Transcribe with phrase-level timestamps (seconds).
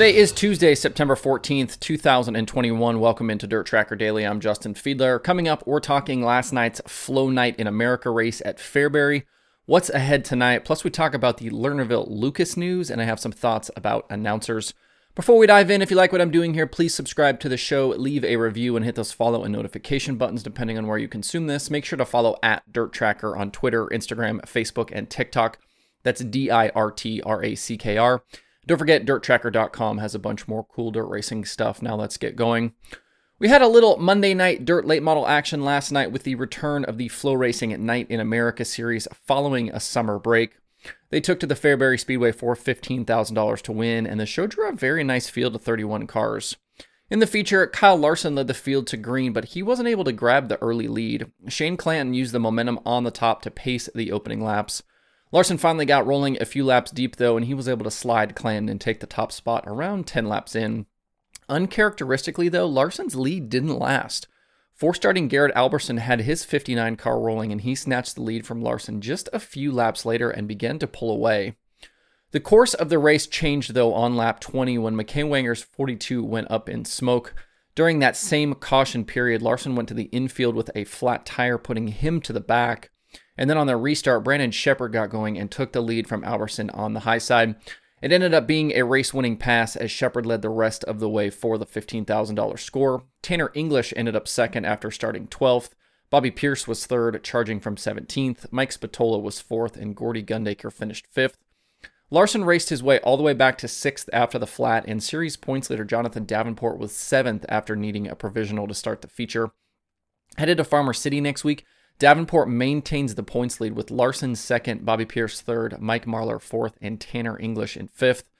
[0.00, 3.00] Today is Tuesday, September 14th, 2021.
[3.00, 4.24] Welcome into DirtTrackr Daily.
[4.24, 5.22] I'm Justin Fiedler.
[5.22, 9.24] Coming up, we're talking last night's Flo Night in America race at Fairbury.
[9.66, 10.64] What's ahead tonight?
[10.64, 14.72] Plus, we talk about the Lernerville Lucas news, and I have some thoughts about announcers.
[15.14, 17.58] Before we dive in, if you like what I'm doing here, please subscribe to the
[17.58, 21.08] show, leave a review, and hit those follow and notification buttons depending on where you
[21.08, 21.68] consume this.
[21.68, 25.58] Make sure to follow at DirtTrackr on Twitter, Instagram, Facebook, and TikTok.
[26.04, 28.22] That's D I R T R A C K R.
[28.70, 31.82] Don't forget, dirttrackr.com has a bunch more cool dirt racing stuff.
[31.82, 32.72] Now let's get going.
[33.40, 36.84] We had a little Monday night dirt late model action last night with the return
[36.84, 40.52] of the Flo Racing at Night in America series following a summer break.
[41.08, 44.72] They took to the Fairbury Speedway for $15,000 to win, and the show drew a
[44.72, 46.56] very nice field of 31 cars.
[47.10, 50.12] In the feature, Kyle Larson led the field to green, but he wasn't able to
[50.12, 51.28] grab the early lead.
[51.48, 54.84] Shane Clanton used the momentum on the top to pace the opening laps.
[55.32, 58.34] Larson finally got rolling a few laps deep, though, and he was able to slide
[58.34, 60.86] Clanton and take the top spot around 10 laps in.
[61.48, 64.26] Uncharacteristically, though, Larson's lead didn't last.
[64.74, 68.62] Four starting Garrett Alberson had his 59 car rolling, and he snatched the lead from
[68.62, 71.56] Larson just a few laps later and began to pull away.
[72.32, 76.50] The course of the race changed, though, on lap 20 when McKay Wanger's 42 went
[76.50, 77.34] up in smoke.
[77.74, 81.88] During that same caution period, Larson went to the infield with a flat tire, putting
[81.88, 82.90] him to the back.
[83.40, 86.68] And then on the restart, Brandon Sheppard got going and took the lead from Alberson
[86.70, 87.56] on the high side.
[88.02, 91.08] It ended up being a race winning pass as Sheppard led the rest of the
[91.08, 93.04] way for the $15,000 score.
[93.22, 95.70] Tanner English ended up second after starting 12th.
[96.10, 98.46] Bobby Pierce was third, charging from 17th.
[98.50, 101.38] Mike Spatola was fourth, and Gordy Gundaker finished fifth.
[102.10, 105.38] Larson raced his way all the way back to sixth after the flat, and series
[105.38, 109.50] points leader Jonathan Davenport was seventh after needing a provisional to start the feature.
[110.36, 111.64] Headed to Farmer City next week,
[112.00, 116.98] Davenport maintains the points lead with Larson second, Bobby Pierce third, Mike Marlar fourth, and
[116.98, 118.30] Tanner English in fifth.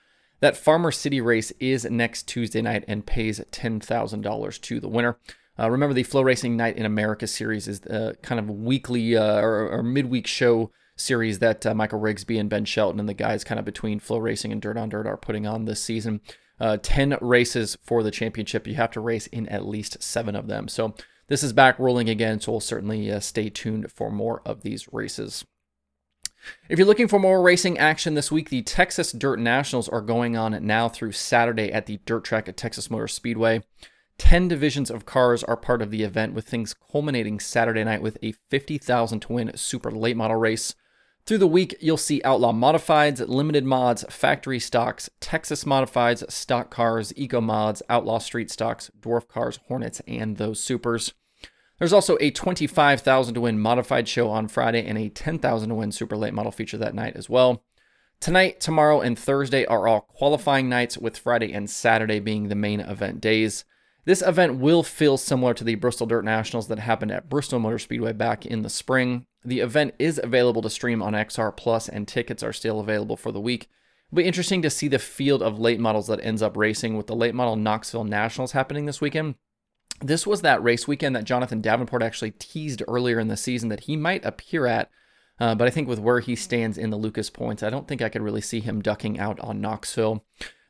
[0.41, 5.19] That Farmer City race is next Tuesday night and pays $10,000 to the winner.
[5.59, 9.41] Uh, remember, the Flo Racing Night in America series is the kind of weekly uh,
[9.43, 13.44] or, or, midweek show series that uh, Michael Rigsby and Ben Shelton and the guys
[13.44, 16.22] kind of between Flo Racing and Dirt on Dirt are putting on this season.
[16.59, 18.66] Uh, 10 races for the championship.
[18.66, 20.66] You have to race in at least seven of them.
[20.66, 20.94] So
[21.30, 24.92] this is back rolling again, so we'll certainly uh, stay tuned for more of these
[24.92, 25.44] races.
[26.68, 30.36] If you're looking for more racing action this week, the Texas Dirt Nationals are going
[30.36, 33.62] on now through Saturday at the dirt track at Texas Motor Speedway.
[34.19, 38.19] 10 divisions of cars are part of the event, with things culminating Saturday night with
[38.24, 40.74] a 50,000 to win super late model race.
[41.26, 47.12] Through the week, you'll see Outlaw Modifieds, Limited Mods, Factory Stocks, Texas Modifieds, Stock Cars,
[47.14, 51.12] Eco Mods, Outlaw Street Stocks, Dwarf Cars, Hornets, and those Supers.
[51.80, 55.91] There's also a 25,000 to win modified show on Friday and a 10,000 to win
[55.92, 57.64] super late model feature that night as well.
[58.20, 62.80] Tonight, tomorrow, and Thursday are all qualifying nights, with Friday and Saturday being the main
[62.80, 63.64] event days.
[64.04, 67.78] This event will feel similar to the Bristol Dirt Nationals that happened at Bristol Motor
[67.78, 69.24] Speedway back in the spring.
[69.42, 73.32] The event is available to stream on XR Plus, and tickets are still available for
[73.32, 73.70] the week.
[74.08, 77.06] It'll be interesting to see the field of late models that ends up racing with
[77.06, 79.36] the late model Knoxville Nationals happening this weekend.
[80.00, 83.81] This was that race weekend that Jonathan Davenport actually teased earlier in the season that
[83.81, 84.91] he might appear at.
[85.38, 88.03] Uh, but I think with where he stands in the Lucas points, I don't think
[88.03, 90.25] I could really see him ducking out on Knoxville.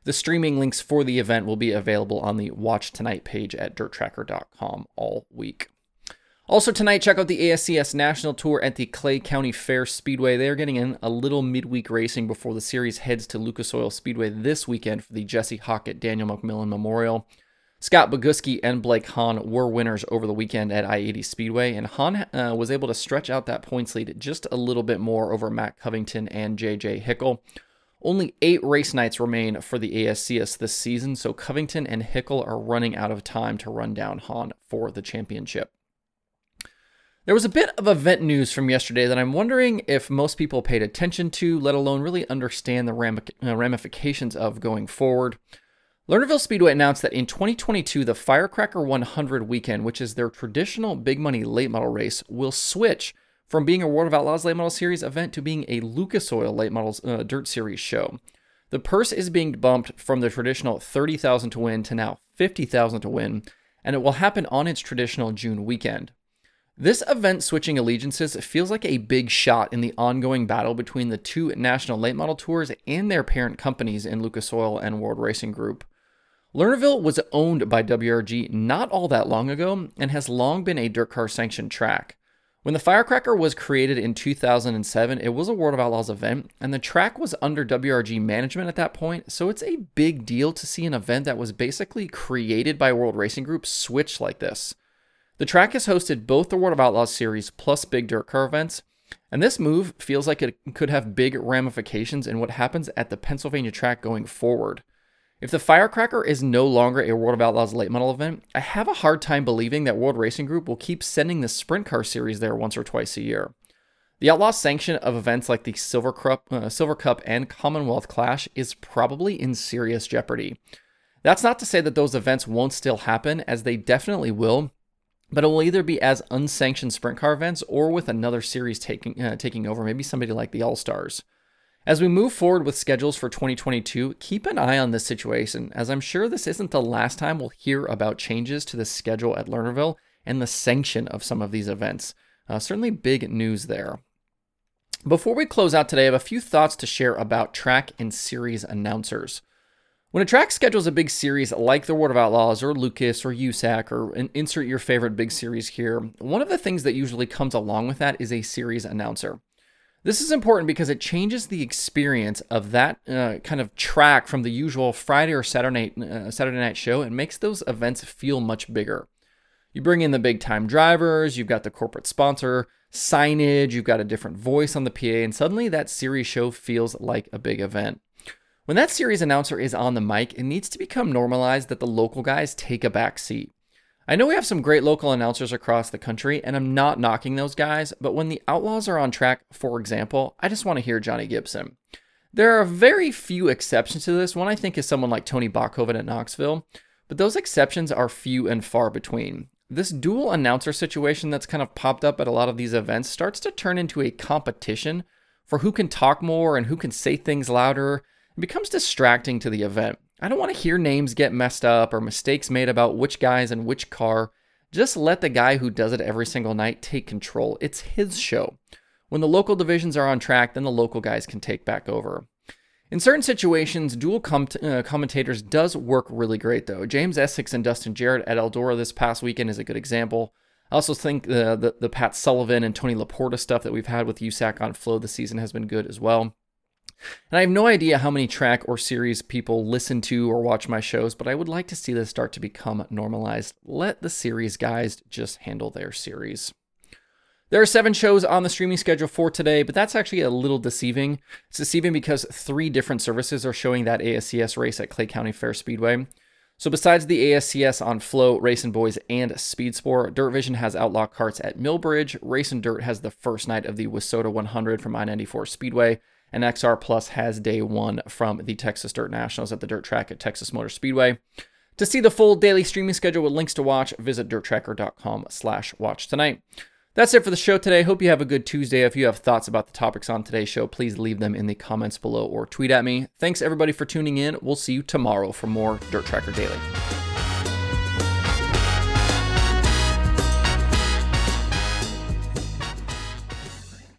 [0.04, 3.76] The streaming links for the event will be available on the Watch Tonight page at
[3.76, 5.70] dirttrackr.com all week.
[6.50, 10.36] Also, tonight, check out the ASCS National Tour at the Clay County Fair Speedway.
[10.36, 13.90] They are getting in a little midweek racing before the series heads to Lucas Oil
[13.90, 17.28] Speedway this weekend for the Jesse Hockett Daniel McMillan Memorial.
[17.82, 21.86] Scott Bogucki and Blake Hahn were winners over the weekend at I 80 Speedway, and
[21.86, 25.32] Hahn uh, was able to stretch out that points lead just a little bit more
[25.32, 27.42] over Matt Covington and JJ Hickle.
[28.02, 32.58] Only eight race nights remain for the ASCS this season, so Covington and Hickle are
[32.58, 35.72] running out of time to run down Hahn for the championship.
[37.24, 40.60] There was a bit of event news from yesterday that I'm wondering if most people
[40.60, 45.38] paid attention to, let alone really understand the uh, ramifications of going forward.
[46.10, 51.20] Lernerville Speedway announced that in 2022, the Firecracker 100 weekend, which is their traditional big
[51.20, 53.14] money late model race, will switch
[53.46, 56.52] from being a World of Outlaws late model series event to being a Lucas Oil
[56.52, 58.18] late models uh, dirt series show.
[58.70, 63.08] The purse is being bumped from the traditional 30,000 to win to now 50,000 to
[63.08, 63.44] win,
[63.84, 66.10] and it will happen on its traditional June weekend.
[66.76, 71.18] This event switching allegiances feels like a big shot in the ongoing battle between the
[71.18, 75.52] two national late model tours and their parent companies in Lucas Oil and World Racing
[75.52, 75.84] Group.
[76.54, 80.88] Lernerville was owned by WRG not all that long ago and has long been a
[80.88, 82.16] dirt car sanctioned track.
[82.62, 86.74] When the Firecracker was created in 2007, it was a World of Outlaws event, and
[86.74, 90.66] the track was under WRG management at that point, so it's a big deal to
[90.66, 94.74] see an event that was basically created by World Racing Group switch like this.
[95.38, 98.82] The track has hosted both the World of Outlaws series plus big dirt car events,
[99.32, 103.16] and this move feels like it could have big ramifications in what happens at the
[103.16, 104.82] Pennsylvania track going forward.
[105.40, 108.88] If the Firecracker is no longer a World of Outlaws late model event, I have
[108.88, 112.40] a hard time believing that World Racing Group will keep sending the Sprint Car Series
[112.40, 113.54] there once or twice a year.
[114.18, 118.50] The Outlaw sanction of events like the Silver Cup, uh, Silver Cup and Commonwealth Clash
[118.54, 120.60] is probably in serious jeopardy.
[121.22, 124.72] That's not to say that those events won't still happen, as they definitely will,
[125.32, 129.22] but it will either be as unsanctioned sprint car events or with another series taking
[129.22, 131.22] uh, taking over, maybe somebody like the All Stars.
[131.90, 135.90] As we move forward with schedules for 2022, keep an eye on this situation, as
[135.90, 139.48] I'm sure this isn't the last time we'll hear about changes to the schedule at
[139.48, 142.14] Lernerville and the sanction of some of these events.
[142.48, 143.98] Uh, certainly big news there.
[145.04, 148.14] Before we close out today, I have a few thoughts to share about track and
[148.14, 149.42] series announcers.
[150.12, 153.34] When a track schedules a big series like the World of Outlaws or Lucas or
[153.34, 157.52] USAC or insert your favorite big series here, one of the things that usually comes
[157.52, 159.40] along with that is a series announcer.
[160.02, 164.42] This is important because it changes the experience of that uh, kind of track from
[164.42, 168.72] the usual Friday or Saturday uh, Saturday night show and makes those events feel much
[168.72, 169.08] bigger.
[169.74, 174.00] You bring in the big time drivers, you've got the corporate sponsor, signage, you've got
[174.00, 177.60] a different voice on the PA, and suddenly that series show feels like a big
[177.60, 178.00] event.
[178.64, 181.86] When that series announcer is on the mic, it needs to become normalized that the
[181.86, 183.52] local guys take a back seat.
[184.08, 187.36] I know we have some great local announcers across the country, and I'm not knocking
[187.36, 190.84] those guys, but when the Outlaws are on track, for example, I just want to
[190.84, 191.76] hear Johnny Gibson.
[192.32, 194.34] There are very few exceptions to this.
[194.34, 196.66] One I think is someone like Tony Bokhoven at Knoxville,
[197.08, 199.48] but those exceptions are few and far between.
[199.68, 203.08] This dual announcer situation that's kind of popped up at a lot of these events
[203.08, 205.04] starts to turn into a competition
[205.46, 208.02] for who can talk more and who can say things louder
[208.36, 209.98] it becomes distracting to the event.
[210.22, 213.50] I don't want to hear names get messed up or mistakes made about which guys
[213.50, 214.32] and which car.
[214.70, 217.56] Just let the guy who does it every single night take control.
[217.60, 218.58] It's his show.
[219.08, 222.26] When the local divisions are on track, then the local guys can take back over.
[222.90, 226.86] In certain situations, dual com- uh, commentators does work really great, though.
[226.86, 230.34] James Essex and Dustin Jarrett at Eldora this past weekend is a good example.
[230.70, 234.06] I also think the, the, the Pat Sullivan and Tony Laporta stuff that we've had
[234.06, 236.36] with USAC on Flo this season has been good as well.
[237.30, 240.68] And I have no idea how many track or series people listen to or watch
[240.68, 243.54] my shows, but I would like to see this start to become normalized.
[243.64, 246.52] Let the series guys just handle their series.
[247.50, 250.60] There are seven shows on the streaming schedule for today, but that's actually a little
[250.60, 251.20] deceiving.
[251.48, 255.52] It's deceiving because three different services are showing that ASCS race at Clay County Fair
[255.52, 256.06] Speedway.
[256.58, 261.06] So besides the ASCS on Flo, Racing Boys, and Speed Sport, Dirt Vision has Outlaw
[261.06, 262.16] Karts at Millbridge.
[262.22, 266.00] Racing Dirt has the first night of the WISSOTA 100 from I-94 Speedway
[266.32, 270.10] and XR Plus has day one from the Texas Dirt Nationals at the dirt track
[270.10, 271.18] at Texas Motor Speedway.
[271.76, 276.08] To see the full daily streaming schedule with links to watch, visit dirttrackr.com slash watch
[276.08, 276.42] tonight.
[276.94, 277.82] That's it for the show today.
[277.82, 278.82] Hope you have a good Tuesday.
[278.82, 281.54] If you have thoughts about the topics on today's show, please leave them in the
[281.54, 283.06] comments below or tweet at me.
[283.18, 284.36] Thanks everybody for tuning in.
[284.42, 286.99] We'll see you tomorrow for more DirtTrackr Daily.